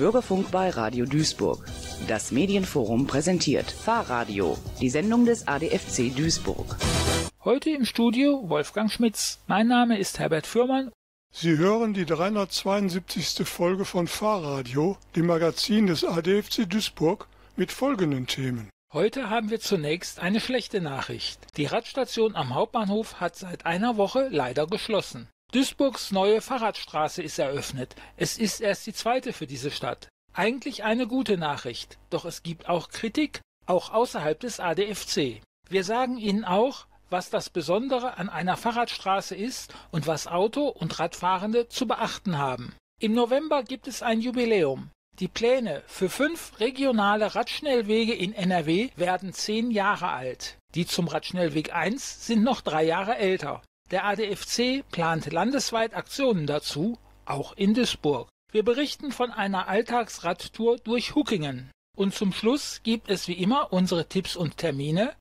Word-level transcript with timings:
Bürgerfunk 0.00 0.50
bei 0.50 0.70
Radio 0.70 1.04
Duisburg. 1.04 1.62
Das 2.08 2.32
Medienforum 2.32 3.06
präsentiert 3.06 3.70
Fahrradio, 3.70 4.56
die 4.80 4.88
Sendung 4.88 5.26
des 5.26 5.46
ADFC 5.46 6.16
Duisburg. 6.16 6.78
Heute 7.44 7.68
im 7.68 7.84
Studio 7.84 8.48
Wolfgang 8.48 8.90
Schmitz. 8.90 9.40
Mein 9.46 9.68
Name 9.68 9.98
ist 9.98 10.18
Herbert 10.18 10.46
Fürmann. 10.46 10.90
Sie 11.34 11.58
hören 11.58 11.92
die 11.92 12.06
372. 12.06 13.46
Folge 13.46 13.84
von 13.84 14.06
Fahrradio, 14.06 14.96
dem 15.16 15.26
Magazin 15.26 15.86
des 15.86 16.02
ADFC 16.02 16.66
Duisburg, 16.66 17.28
mit 17.56 17.70
folgenden 17.70 18.26
Themen. 18.26 18.70
Heute 18.94 19.28
haben 19.28 19.50
wir 19.50 19.60
zunächst 19.60 20.18
eine 20.20 20.40
schlechte 20.40 20.80
Nachricht. 20.80 21.40
Die 21.58 21.66
Radstation 21.66 22.36
am 22.36 22.54
Hauptbahnhof 22.54 23.20
hat 23.20 23.36
seit 23.36 23.66
einer 23.66 23.98
Woche 23.98 24.28
leider 24.30 24.66
geschlossen. 24.66 25.28
Duisburgs 25.52 26.12
neue 26.12 26.40
Fahrradstraße 26.40 27.24
ist 27.24 27.40
eröffnet. 27.40 27.96
Es 28.16 28.38
ist 28.38 28.60
erst 28.60 28.86
die 28.86 28.92
zweite 28.92 29.32
für 29.32 29.48
diese 29.48 29.72
Stadt. 29.72 30.08
Eigentlich 30.32 30.84
eine 30.84 31.08
gute 31.08 31.38
Nachricht, 31.38 31.98
doch 32.08 32.24
es 32.24 32.44
gibt 32.44 32.68
auch 32.68 32.88
Kritik, 32.88 33.40
auch 33.66 33.90
außerhalb 33.90 34.38
des 34.38 34.60
ADFC. 34.60 35.42
Wir 35.68 35.82
sagen 35.82 36.18
Ihnen 36.18 36.44
auch, 36.44 36.86
was 37.08 37.30
das 37.30 37.50
Besondere 37.50 38.16
an 38.16 38.28
einer 38.28 38.56
Fahrradstraße 38.56 39.34
ist 39.34 39.74
und 39.90 40.06
was 40.06 40.28
Auto- 40.28 40.68
und 40.68 41.00
Radfahrende 41.00 41.68
zu 41.68 41.88
beachten 41.88 42.38
haben. 42.38 42.76
Im 43.00 43.14
November 43.14 43.64
gibt 43.64 43.88
es 43.88 44.02
ein 44.02 44.20
Jubiläum. 44.20 44.90
Die 45.18 45.26
Pläne 45.26 45.82
für 45.86 46.08
fünf 46.08 46.60
regionale 46.60 47.34
Radschnellwege 47.34 48.14
in 48.14 48.32
NRW 48.32 48.90
werden 48.94 49.32
zehn 49.32 49.72
Jahre 49.72 50.10
alt. 50.10 50.58
Die 50.76 50.86
zum 50.86 51.08
Radschnellweg 51.08 51.74
1 51.74 52.26
sind 52.26 52.44
noch 52.44 52.60
drei 52.60 52.84
Jahre 52.84 53.16
älter. 53.16 53.62
Der 53.90 54.04
ADFC 54.04 54.84
plant 54.92 55.32
landesweit 55.32 55.94
Aktionen 55.94 56.46
dazu, 56.46 56.96
auch 57.24 57.56
in 57.56 57.74
Duisburg. 57.74 58.28
Wir 58.52 58.64
berichten 58.64 59.10
von 59.10 59.32
einer 59.32 59.66
Alltagsradtour 59.66 60.76
durch 60.78 61.16
Huckingen. 61.16 61.72
Und 61.96 62.14
zum 62.14 62.32
Schluss 62.32 62.82
gibt 62.84 63.10
es 63.10 63.26
wie 63.26 63.32
immer 63.32 63.72
unsere 63.72 64.06
Tipps 64.06 64.36
und 64.36 64.58
Termine. 64.58 65.16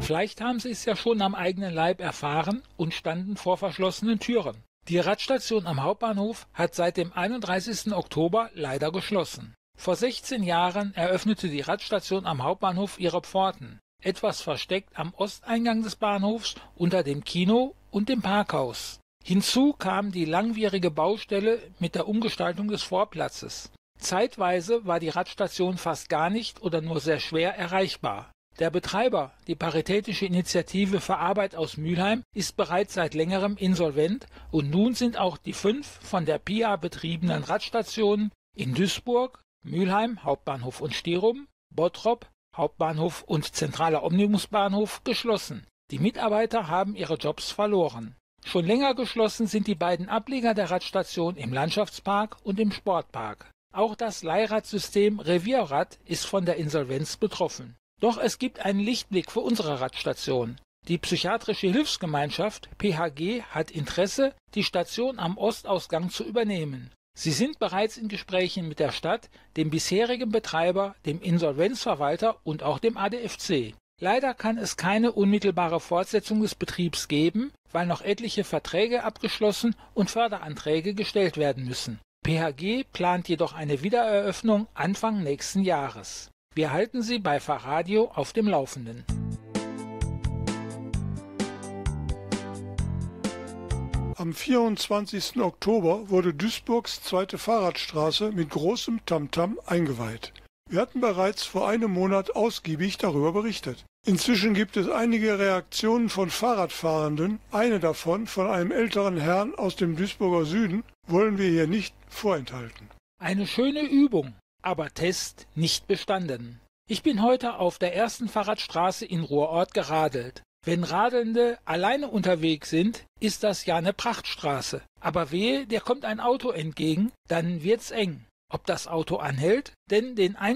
Vielleicht 0.00 0.42
haben 0.42 0.60
Sie 0.60 0.70
es 0.70 0.84
ja 0.84 0.94
schon 0.94 1.22
am 1.22 1.34
eigenen 1.34 1.72
Leib 1.72 2.02
erfahren 2.02 2.62
und 2.76 2.92
standen 2.92 3.38
vor 3.38 3.56
verschlossenen 3.56 4.18
Türen. 4.18 4.62
Die 4.88 4.98
Radstation 4.98 5.66
am 5.66 5.82
Hauptbahnhof 5.82 6.46
hat 6.52 6.74
seit 6.74 6.98
dem 6.98 7.14
31. 7.14 7.94
Oktober 7.94 8.50
leider 8.52 8.92
geschlossen. 8.92 9.54
Vor 9.76 9.96
16 9.96 10.42
Jahren 10.42 10.94
eröffnete 10.94 11.48
die 11.48 11.60
Radstation 11.60 12.26
am 12.26 12.42
Hauptbahnhof 12.42 12.98
ihre 12.98 13.20
Pforten, 13.20 13.80
etwas 14.02 14.40
versteckt 14.40 14.98
am 14.98 15.12
Osteingang 15.14 15.82
des 15.82 15.96
Bahnhofs 15.96 16.54
unter 16.74 17.02
dem 17.02 17.24
Kino 17.24 17.74
und 17.90 18.08
dem 18.08 18.22
Parkhaus. 18.22 19.00
Hinzu 19.22 19.72
kam 19.72 20.12
die 20.12 20.26
langwierige 20.26 20.90
Baustelle 20.90 21.60
mit 21.78 21.94
der 21.94 22.08
Umgestaltung 22.08 22.68
des 22.68 22.82
Vorplatzes. 22.82 23.72
Zeitweise 23.98 24.84
war 24.84 25.00
die 25.00 25.08
Radstation 25.08 25.78
fast 25.78 26.08
gar 26.08 26.28
nicht 26.28 26.60
oder 26.62 26.80
nur 26.80 27.00
sehr 27.00 27.20
schwer 27.20 27.56
erreichbar. 27.56 28.30
Der 28.58 28.70
Betreiber, 28.70 29.32
die 29.46 29.54
Paritätische 29.54 30.26
Initiative 30.26 31.00
für 31.00 31.16
Arbeit 31.16 31.56
aus 31.56 31.76
Mülheim, 31.76 32.22
ist 32.34 32.56
bereits 32.56 32.94
seit 32.94 33.14
längerem 33.14 33.56
insolvent 33.56 34.26
und 34.52 34.70
nun 34.70 34.94
sind 34.94 35.18
auch 35.18 35.38
die 35.38 35.54
fünf 35.54 35.86
von 36.02 36.24
der 36.24 36.38
PIA 36.38 36.76
betriebenen 36.76 37.42
Radstationen 37.42 38.30
in 38.54 38.74
Duisburg, 38.74 39.40
Mülheim, 39.64 40.22
Hauptbahnhof 40.22 40.80
und 40.80 40.94
Stirum, 40.94 41.48
Bottrop, 41.74 42.30
Hauptbahnhof 42.56 43.22
und 43.22 43.54
zentraler 43.54 44.04
Omnibusbahnhof 44.04 45.02
geschlossen. 45.04 45.66
Die 45.90 45.98
Mitarbeiter 45.98 46.68
haben 46.68 46.94
ihre 46.94 47.14
Jobs 47.14 47.50
verloren. 47.50 48.14
Schon 48.44 48.66
länger 48.66 48.94
geschlossen 48.94 49.46
sind 49.46 49.66
die 49.66 49.74
beiden 49.74 50.08
Ableger 50.08 50.54
der 50.54 50.70
Radstation 50.70 51.36
im 51.36 51.52
Landschaftspark 51.52 52.36
und 52.44 52.60
im 52.60 52.72
Sportpark. 52.72 53.50
Auch 53.72 53.96
das 53.96 54.22
Leihradsystem 54.22 55.18
Revierrad 55.18 55.98
ist 56.04 56.26
von 56.26 56.44
der 56.44 56.56
Insolvenz 56.56 57.16
betroffen. 57.16 57.74
Doch 58.00 58.18
es 58.18 58.38
gibt 58.38 58.60
einen 58.60 58.80
Lichtblick 58.80 59.30
für 59.30 59.40
unsere 59.40 59.80
Radstation. 59.80 60.60
Die 60.86 60.98
Psychiatrische 60.98 61.68
Hilfsgemeinschaft 61.68 62.68
PHG 62.78 63.42
hat 63.42 63.70
Interesse, 63.70 64.34
die 64.54 64.62
Station 64.62 65.18
am 65.18 65.38
Ostausgang 65.38 66.10
zu 66.10 66.24
übernehmen. 66.24 66.92
Sie 67.16 67.30
sind 67.30 67.58
bereits 67.60 67.96
in 67.96 68.08
Gesprächen 68.08 68.66
mit 68.68 68.80
der 68.80 68.90
Stadt, 68.90 69.30
dem 69.56 69.70
bisherigen 69.70 70.30
Betreiber, 70.30 70.96
dem 71.06 71.20
Insolvenzverwalter 71.20 72.36
und 72.42 72.62
auch 72.62 72.80
dem 72.80 72.96
ADFC. 72.96 73.74
Leider 74.00 74.34
kann 74.34 74.58
es 74.58 74.76
keine 74.76 75.12
unmittelbare 75.12 75.78
Fortsetzung 75.78 76.42
des 76.42 76.56
Betriebs 76.56 77.06
geben, 77.06 77.52
weil 77.70 77.86
noch 77.86 78.02
etliche 78.02 78.42
Verträge 78.42 79.04
abgeschlossen 79.04 79.76
und 79.94 80.10
Förderanträge 80.10 80.94
gestellt 80.94 81.36
werden 81.36 81.64
müssen. 81.64 82.00
PHG 82.26 82.84
plant 82.92 83.28
jedoch 83.28 83.52
eine 83.52 83.82
Wiedereröffnung 83.82 84.66
Anfang 84.74 85.22
nächsten 85.22 85.62
Jahres. 85.62 86.30
Wir 86.54 86.72
halten 86.72 87.02
Sie 87.02 87.18
bei 87.18 87.38
Fahrradio 87.38 88.10
auf 88.14 88.32
dem 88.32 88.48
Laufenden. 88.48 89.04
Am 94.24 94.32
24. 94.32 95.36
Oktober 95.36 96.08
wurde 96.08 96.32
Duisburgs 96.32 97.02
zweite 97.02 97.36
Fahrradstraße 97.36 98.32
mit 98.32 98.48
großem 98.48 99.04
Tamtam 99.04 99.60
eingeweiht. 99.66 100.32
Wir 100.70 100.80
hatten 100.80 101.02
bereits 101.02 101.44
vor 101.44 101.68
einem 101.68 101.90
Monat 101.90 102.34
ausgiebig 102.34 102.96
darüber 102.96 103.32
berichtet. 103.32 103.84
Inzwischen 104.06 104.54
gibt 104.54 104.78
es 104.78 104.88
einige 104.88 105.38
Reaktionen 105.38 106.08
von 106.08 106.30
Fahrradfahrenden. 106.30 107.38
Eine 107.52 107.80
davon 107.80 108.26
von 108.26 108.46
einem 108.46 108.72
älteren 108.72 109.18
Herrn 109.18 109.54
aus 109.56 109.76
dem 109.76 109.94
Duisburger 109.94 110.46
Süden 110.46 110.84
wollen 111.06 111.36
wir 111.36 111.50
hier 111.50 111.66
nicht 111.66 111.94
vorenthalten. 112.08 112.88
Eine 113.20 113.46
schöne 113.46 113.82
Übung, 113.82 114.32
aber 114.62 114.88
Test 114.88 115.46
nicht 115.54 115.86
bestanden. 115.86 116.62
Ich 116.88 117.02
bin 117.02 117.22
heute 117.22 117.58
auf 117.58 117.78
der 117.78 117.94
ersten 117.94 118.30
Fahrradstraße 118.30 119.04
in 119.04 119.20
Ruhrort 119.20 119.74
geradelt. 119.74 120.42
Wenn 120.64 120.82
Radelnde 120.82 121.58
alleine 121.66 122.08
unterwegs 122.08 122.70
sind, 122.70 123.04
ist 123.20 123.42
das 123.42 123.66
ja 123.66 123.76
eine 123.76 123.92
Prachtstraße. 123.92 124.82
Aber 125.00 125.30
wehe, 125.30 125.66
dir 125.66 125.80
kommt 125.80 126.04
ein 126.06 126.20
Auto 126.20 126.50
entgegen, 126.50 127.12
dann 127.28 127.62
wird's 127.62 127.90
eng. 127.90 128.24
Ob 128.50 128.64
das 128.66 128.86
Auto 128.86 129.16
anhält? 129.16 129.72
Denn 129.90 130.16
den 130.16 130.36
1,50 130.36 130.54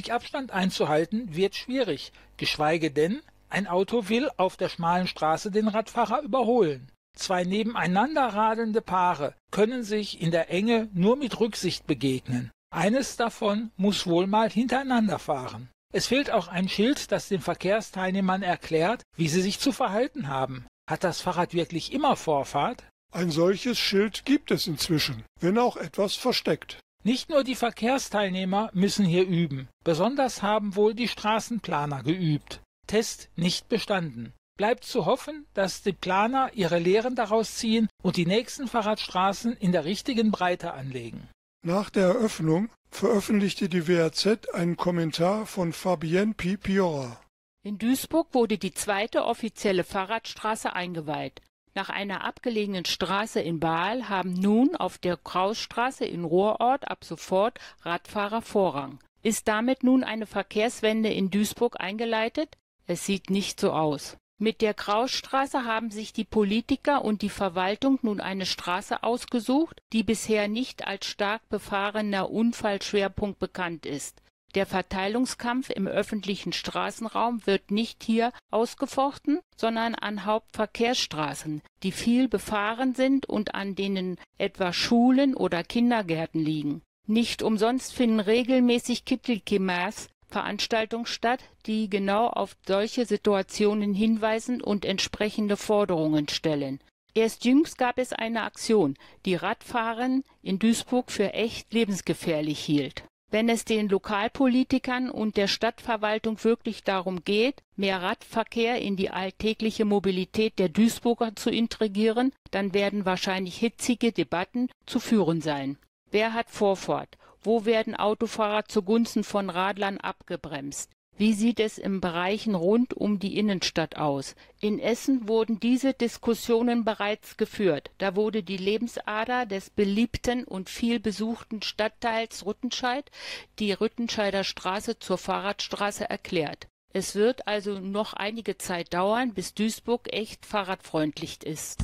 Meter 0.00 0.14
Abstand 0.14 0.50
einzuhalten 0.50 1.34
wird 1.34 1.54
schwierig, 1.54 2.12
geschweige 2.36 2.90
denn, 2.90 3.22
ein 3.48 3.66
Auto 3.66 4.08
will 4.08 4.30
auf 4.36 4.56
der 4.56 4.68
schmalen 4.68 5.06
Straße 5.06 5.50
den 5.50 5.68
Radfahrer 5.68 6.22
überholen. 6.22 6.90
Zwei 7.16 7.44
nebeneinander 7.44 8.26
radelnde 8.26 8.80
Paare 8.82 9.34
können 9.50 9.82
sich 9.82 10.20
in 10.20 10.30
der 10.30 10.50
Enge 10.50 10.88
nur 10.92 11.16
mit 11.16 11.40
Rücksicht 11.40 11.86
begegnen. 11.86 12.50
Eines 12.72 13.16
davon 13.16 13.70
muss 13.76 14.06
wohl 14.06 14.26
mal 14.26 14.50
hintereinander 14.50 15.18
fahren. 15.18 15.68
Es 15.92 16.06
fehlt 16.06 16.30
auch 16.30 16.48
ein 16.48 16.68
Schild, 16.68 17.10
das 17.10 17.28
den 17.28 17.40
Verkehrsteilnehmern 17.40 18.42
erklärt, 18.42 19.02
wie 19.16 19.28
sie 19.28 19.42
sich 19.42 19.58
zu 19.58 19.72
verhalten 19.72 20.28
haben. 20.28 20.66
Hat 20.88 21.02
das 21.02 21.20
Fahrrad 21.20 21.52
wirklich 21.52 21.92
immer 21.92 22.16
Vorfahrt? 22.16 22.84
Ein 23.12 23.30
solches 23.30 23.78
Schild 23.78 24.24
gibt 24.24 24.52
es 24.52 24.68
inzwischen, 24.68 25.24
wenn 25.40 25.58
auch 25.58 25.76
etwas 25.76 26.14
versteckt. 26.14 26.78
Nicht 27.02 27.28
nur 27.28 27.42
die 27.42 27.56
Verkehrsteilnehmer 27.56 28.70
müssen 28.72 29.04
hier 29.04 29.26
üben, 29.26 29.68
besonders 29.84 30.42
haben 30.42 30.76
wohl 30.76 30.94
die 30.94 31.08
Straßenplaner 31.08 32.02
geübt. 32.04 32.60
Test 32.86 33.30
nicht 33.36 33.68
bestanden. 33.68 34.32
Bleibt 34.58 34.84
zu 34.84 35.06
hoffen, 35.06 35.46
dass 35.54 35.82
die 35.82 35.92
Planer 35.92 36.50
ihre 36.54 36.78
Lehren 36.78 37.16
daraus 37.16 37.54
ziehen 37.54 37.88
und 38.02 38.16
die 38.16 38.26
nächsten 38.26 38.68
Fahrradstraßen 38.68 39.56
in 39.56 39.72
der 39.72 39.86
richtigen 39.86 40.30
Breite 40.30 40.74
anlegen. 40.74 41.28
Nach 41.62 41.90
der 41.90 42.06
Eröffnung 42.06 42.70
veröffentlichte 42.90 43.68
die 43.68 43.86
WAZ 43.86 44.48
einen 44.54 44.78
Kommentar 44.78 45.44
von 45.44 45.74
Fabienne 45.74 46.32
Piora. 46.32 47.20
In 47.62 47.76
Duisburg 47.76 48.32
wurde 48.32 48.56
die 48.56 48.72
zweite 48.72 49.26
offizielle 49.26 49.84
Fahrradstraße 49.84 50.72
eingeweiht. 50.72 51.42
Nach 51.74 51.90
einer 51.90 52.24
abgelegenen 52.24 52.86
Straße 52.86 53.40
in 53.40 53.60
Baal 53.60 54.08
haben 54.08 54.32
nun 54.32 54.74
auf 54.74 54.96
der 54.96 55.18
Krausstraße 55.18 56.06
in 56.06 56.24
Ruhrort 56.24 56.90
ab 56.90 57.04
sofort 57.04 57.58
Radfahrer 57.82 58.40
Vorrang. 58.40 58.98
Ist 59.22 59.46
damit 59.46 59.84
nun 59.84 60.02
eine 60.02 60.24
Verkehrswende 60.24 61.12
in 61.12 61.30
Duisburg 61.30 61.78
eingeleitet? 61.78 62.56
Es 62.86 63.04
sieht 63.04 63.28
nicht 63.28 63.60
so 63.60 63.72
aus. 63.72 64.16
Mit 64.42 64.62
der 64.62 64.72
Krausstraße 64.72 65.66
haben 65.66 65.90
sich 65.90 66.14
die 66.14 66.24
Politiker 66.24 67.04
und 67.04 67.20
die 67.20 67.28
Verwaltung 67.28 67.98
nun 68.00 68.22
eine 68.22 68.46
Straße 68.46 69.02
ausgesucht, 69.02 69.82
die 69.92 70.02
bisher 70.02 70.48
nicht 70.48 70.86
als 70.86 71.04
stark 71.04 71.46
befahrener 71.50 72.30
Unfallschwerpunkt 72.30 73.38
bekannt 73.38 73.84
ist. 73.84 74.22
Der 74.54 74.64
Verteilungskampf 74.64 75.68
im 75.68 75.86
öffentlichen 75.86 76.54
Straßenraum 76.54 77.46
wird 77.46 77.70
nicht 77.70 78.02
hier 78.02 78.32
ausgefochten, 78.50 79.40
sondern 79.58 79.94
an 79.94 80.24
Hauptverkehrsstraßen, 80.24 81.60
die 81.82 81.92
viel 81.92 82.26
befahren 82.26 82.94
sind 82.94 83.26
und 83.26 83.54
an 83.54 83.74
denen 83.74 84.16
etwa 84.38 84.72
Schulen 84.72 85.36
oder 85.36 85.62
Kindergärten 85.62 86.42
liegen. 86.42 86.80
Nicht 87.06 87.42
umsonst 87.42 87.92
finden 87.92 88.20
regelmäßig 88.20 89.04
Kittelkimmers 89.04 90.08
Veranstaltungen 90.30 91.06
statt, 91.06 91.40
die 91.66 91.90
genau 91.90 92.26
auf 92.26 92.56
solche 92.66 93.04
Situationen 93.04 93.92
hinweisen 93.94 94.62
und 94.62 94.84
entsprechende 94.84 95.56
Forderungen 95.56 96.28
stellen. 96.28 96.80
Erst 97.14 97.44
jüngst 97.44 97.76
gab 97.76 97.98
es 97.98 98.12
eine 98.12 98.42
Aktion, 98.42 98.96
die 99.26 99.34
Radfahren 99.34 100.24
in 100.42 100.58
Duisburg 100.58 101.10
für 101.10 101.34
echt 101.34 101.72
lebensgefährlich 101.72 102.60
hielt. 102.60 103.04
Wenn 103.32 103.48
es 103.48 103.64
den 103.64 103.88
Lokalpolitikern 103.88 105.08
und 105.08 105.36
der 105.36 105.46
Stadtverwaltung 105.46 106.42
wirklich 106.42 106.82
darum 106.82 107.24
geht, 107.24 107.62
mehr 107.76 108.02
Radverkehr 108.02 108.80
in 108.80 108.96
die 108.96 109.10
alltägliche 109.10 109.84
Mobilität 109.84 110.58
der 110.58 110.68
Duisburger 110.68 111.36
zu 111.36 111.50
integrieren, 111.50 112.32
dann 112.50 112.74
werden 112.74 113.04
wahrscheinlich 113.04 113.56
hitzige 113.56 114.10
Debatten 114.10 114.68
zu 114.84 114.98
führen 114.98 115.40
sein. 115.40 115.78
Wer 116.10 116.32
hat 116.32 116.50
Vorfahrt? 116.50 117.16
Wo 117.42 117.64
werden 117.64 117.96
Autofahrer 117.96 118.66
zugunsten 118.66 119.24
von 119.24 119.48
Radlern 119.48 119.98
abgebremst? 119.98 120.90
Wie 121.16 121.34
sieht 121.34 121.60
es 121.60 121.76
in 121.76 122.00
Bereichen 122.00 122.54
rund 122.54 122.94
um 122.94 123.18
die 123.18 123.36
Innenstadt 123.36 123.96
aus? 123.96 124.34
In 124.58 124.78
Essen 124.78 125.28
wurden 125.28 125.60
diese 125.60 125.92
Diskussionen 125.92 126.84
bereits 126.84 127.36
geführt. 127.36 127.90
Da 127.98 128.16
wurde 128.16 128.42
die 128.42 128.56
Lebensader 128.56 129.44
des 129.44 129.68
beliebten 129.68 130.44
und 130.44 130.70
viel 130.70 130.98
besuchten 130.98 131.60
Stadtteils 131.60 132.46
Rüttenscheid, 132.46 133.10
die 133.58 133.72
Rüttenscheider 133.72 134.44
Straße 134.44 134.98
zur 134.98 135.18
Fahrradstraße 135.18 136.08
erklärt. 136.08 136.68
Es 136.92 137.14
wird 137.14 137.46
also 137.46 137.80
noch 137.80 138.14
einige 138.14 138.56
Zeit 138.56 138.94
dauern, 138.94 139.34
bis 139.34 139.54
Duisburg 139.54 140.12
echt 140.12 140.46
fahrradfreundlich 140.46 141.44
ist. 141.44 141.78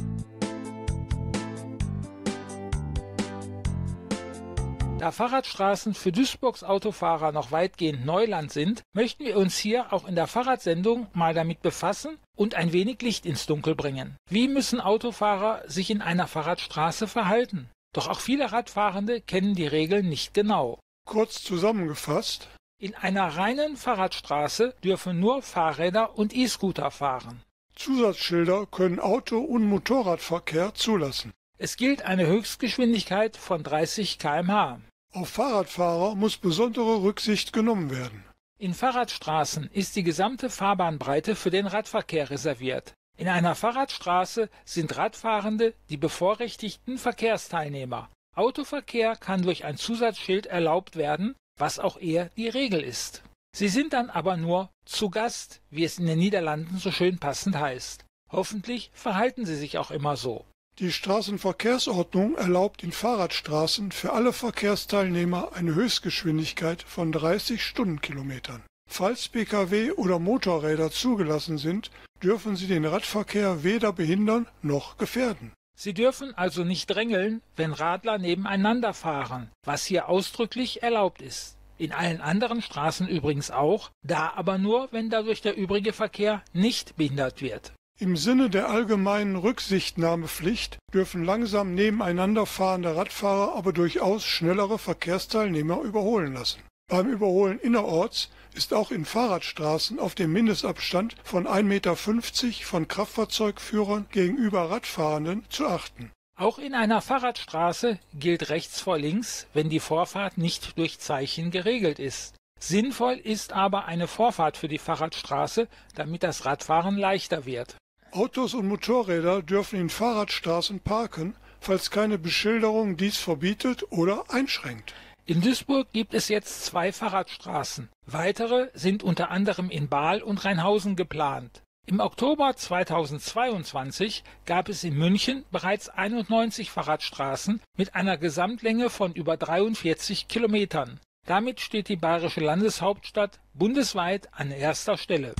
Da 4.99 5.13
Fahrradstraßen 5.13 5.93
für 5.93 6.11
Duisburgs 6.11 6.65
Autofahrer 6.65 7.31
noch 7.31 7.53
weitgehend 7.53 8.07
Neuland 8.07 8.51
sind, 8.51 8.83
möchten 8.95 9.27
wir 9.27 9.37
uns 9.37 9.59
hier 9.59 9.93
auch 9.93 10.09
in 10.09 10.15
der 10.15 10.27
Fahrradsendung 10.27 11.09
mal 11.13 11.35
damit 11.35 11.61
befassen 11.61 12.17
und 12.35 12.55
ein 12.55 12.73
wenig 12.73 13.03
Licht 13.03 13.27
ins 13.27 13.45
Dunkel 13.45 13.75
bringen. 13.75 14.17
Wie 14.31 14.49
müssen 14.49 14.81
Autofahrer 14.81 15.63
sich 15.67 15.91
in 15.91 16.01
einer 16.01 16.27
Fahrradstraße 16.27 17.09
verhalten? 17.09 17.69
Doch 17.95 18.09
auch 18.09 18.21
viele 18.21 18.53
Radfahrende 18.53 19.21
kennen 19.21 19.55
die 19.55 19.67
Regeln 19.67 20.09
nicht 20.09 20.33
genau. 20.33 20.79
Kurz 21.07 21.43
zusammengefasst. 21.43 22.49
In 22.81 22.95
einer 22.95 23.37
reinen 23.37 23.77
Fahrradstraße 23.77 24.75
dürfen 24.83 25.21
nur 25.21 25.43
Fahrräder 25.43 26.19
und 26.19 26.35
E-Scooter 26.35 26.91
fahren. 26.91 27.43
Zusatzschilder 27.75 28.65
können 28.67 28.99
Auto- 28.99 29.41
und 29.41 29.67
Motorradverkehr 29.69 30.75
zulassen. 30.75 31.33
Es 31.59 31.79
gilt 31.79 32.03
eine 32.03 32.27
Höchstgeschwindigkeit 32.27 33.39
von 33.39 33.63
30 33.63 34.19
km/h. 34.19 34.79
Auf 35.15 35.31
Fahrradfahrer 35.31 36.15
muss 36.15 36.37
besondere 36.37 37.03
Rücksicht 37.03 37.55
genommen 37.55 37.91
werden. 37.91 38.23
In 38.59 38.75
Fahrradstraßen 38.75 39.71
ist 39.73 39.97
die 39.97 40.03
gesamte 40.03 40.51
Fahrbahnbreite 40.51 41.35
für 41.35 41.51
den 41.51 41.67
Radverkehr 41.67 42.29
reserviert. 42.29 42.93
In 43.17 43.29
einer 43.29 43.55
Fahrradstraße 43.55 44.51
sind 44.67 44.99
Radfahrende 44.99 45.73
die 45.89 45.97
bevorrechtigten 45.97 46.99
Verkehrsteilnehmer. 46.99 48.11
Autoverkehr 48.35 49.17
kann 49.17 49.41
durch 49.41 49.65
ein 49.65 49.79
Zusatzschild 49.79 50.45
erlaubt 50.45 50.97
werden, 50.97 51.35
was 51.59 51.79
auch 51.79 51.99
eher 51.99 52.29
die 52.37 52.49
Regel 52.49 52.83
ist. 52.83 53.23
Sie 53.57 53.69
sind 53.69 53.95
dann 53.95 54.11
aber 54.11 54.37
nur 54.37 54.69
zu 54.85 55.09
Gast, 55.09 55.63
wie 55.71 55.85
es 55.85 55.99
in 55.99 56.05
den 56.05 56.19
Niederlanden 56.19 56.77
so 56.77 56.91
schön 56.91 57.19
passend 57.19 57.57
heißt. 57.57 58.05
Hoffentlich 58.31 58.91
verhalten 58.93 59.47
sie 59.47 59.57
sich 59.57 59.79
auch 59.79 59.91
immer 59.91 60.17
so. 60.17 60.45
Die 60.79 60.93
Straßenverkehrsordnung 60.93 62.35
erlaubt 62.35 62.83
in 62.83 62.93
Fahrradstraßen 62.93 63.93
für 63.93 64.13
alle 64.13 64.35
Verkehrsteilnehmer 64.35 65.53
eine 65.55 65.75
Höchstgeschwindigkeit 65.75 66.83
von 66.83 67.13
30 67.13 67.65
Stundenkilometern. 67.65 68.63
Falls 68.87 69.29
Pkw 69.29 69.93
oder 69.93 70.19
Motorräder 70.19 70.91
zugelassen 70.91 71.57
sind, 71.57 71.91
dürfen 72.23 72.57
sie 72.57 72.67
den 72.67 72.85
Radverkehr 72.85 73.65
weder 73.65 73.91
behindern 73.95 74.49
noch 74.61 74.99
gefährden. 74.99 75.55
Sie 75.79 75.95
dürfen 75.95 76.35
also 76.35 76.63
nicht 76.63 76.89
drängeln, 76.89 77.41
wenn 77.57 77.73
Radler 77.73 78.19
nebeneinander 78.19 78.93
fahren, 78.93 79.51
was 79.65 79.87
hier 79.87 80.11
ausdrücklich 80.11 80.83
erlaubt 80.83 81.23
ist. 81.23 81.57
In 81.79 81.93
allen 81.93 82.21
anderen 82.21 82.61
Straßen 82.61 83.09
übrigens 83.09 83.51
auch, 83.51 83.91
da 84.03 84.33
aber 84.37 84.59
nur, 84.59 84.89
wenn 84.93 85.09
dadurch 85.09 85.41
der 85.41 85.57
übrige 85.57 85.95
Verkehr 85.95 86.43
nicht 86.53 86.97
behindert 86.97 87.41
wird. 87.41 87.73
Im 87.99 88.19
Sinne 88.19 88.51
der 88.51 88.69
allgemeinen 88.69 89.37
Rücksichtnahmepflicht 89.37 90.77
dürfen 90.93 91.25
langsam 91.25 91.75
nebeneinander 91.75 92.45
fahrende 92.45 92.95
Radfahrer 92.95 93.57
aber 93.57 93.73
durchaus 93.73 94.23
schnellere 94.23 94.79
Verkehrsteilnehmer 94.79 95.81
überholen 95.81 96.35
lassen. 96.35 96.61
Beim 96.91 97.09
Überholen 97.09 97.59
innerorts 97.59 98.31
ist 98.55 98.75
auch 98.75 98.91
in 98.91 99.07
Fahrradstraßen 99.07 99.99
auf 99.99 100.15
den 100.15 100.31
Mindestabstand 100.31 101.17
von 101.25 101.47
1,50 101.47 101.63
Meter 101.63 101.97
von 101.97 102.87
Kraftfahrzeugführern 102.87 104.05
gegenüber 104.13 104.71
Radfahrenden 104.71 105.47
zu 105.49 105.67
achten. 105.67 106.13
Auch 106.39 106.59
in 106.59 106.75
einer 106.75 107.01
Fahrradstraße 107.01 107.99
gilt 108.13 108.51
rechts 108.51 108.79
vor 108.79 108.99
links, 108.99 109.47
wenn 109.55 109.71
die 109.71 109.81
Vorfahrt 109.81 110.37
nicht 110.37 110.77
durch 110.77 110.99
Zeichen 110.99 111.51
geregelt 111.51 111.99
ist. 111.99 112.35
Sinnvoll 112.61 113.15
ist 113.15 113.55
aber 113.55 113.87
eine 113.87 114.07
Vorfahrt 114.07 114.59
für 114.59 114.69
die 114.69 114.79
Fahrradstraße, 114.79 115.67
damit 115.95 116.23
das 116.23 116.45
Radfahren 116.45 116.99
leichter 116.99 117.47
wird. 117.47 117.77
Autos 118.17 118.55
und 118.55 118.67
Motorräder 118.67 119.43
dürfen 119.43 119.79
in 119.79 119.91
Fahrradstraßen 119.91 120.81
parken, 120.81 121.35
falls 121.61 121.91
keine 121.91 122.17
Beschilderung 122.17 122.97
dies 122.97 123.19
verbietet 123.19 123.85
oder 123.91 124.25
einschränkt. 124.31 124.95
In 125.27 125.43
Duisburg 125.43 125.93
gibt 125.93 126.15
es 126.15 126.29
jetzt 126.29 126.65
zwei 126.65 126.93
Fahrradstraßen. 126.93 127.91
Weitere 128.07 128.71
sind 128.73 129.03
unter 129.03 129.31
anderem 129.31 129.69
in 129.69 129.89
Baal 129.89 130.23
und 130.23 130.47
Rheinhausen 130.47 130.97
geplant. 130.97 131.63
Im 131.85 132.01
Oktober 132.01 132.57
2022 132.57 134.25
gab 134.47 134.71
es 134.71 134.83
in 134.83 134.97
München 134.97 135.45
bereits 135.53 135.91
91 135.91 136.71
Fahrradstraßen 136.71 137.61
mit 137.77 137.95
einer 137.95 138.17
Gesamtlänge 138.17 138.89
von 138.89 139.13
über 139.13 139.37
43 139.37 140.27
Kilometern. 140.27 141.01
Damit 141.27 141.61
steht 141.61 141.89
die 141.91 141.97
bayerische 141.97 142.41
Landeshauptstadt 142.41 143.41
bundesweit 143.53 144.29
an 144.33 144.53
erster 144.53 144.97
Stelle. 144.97 145.35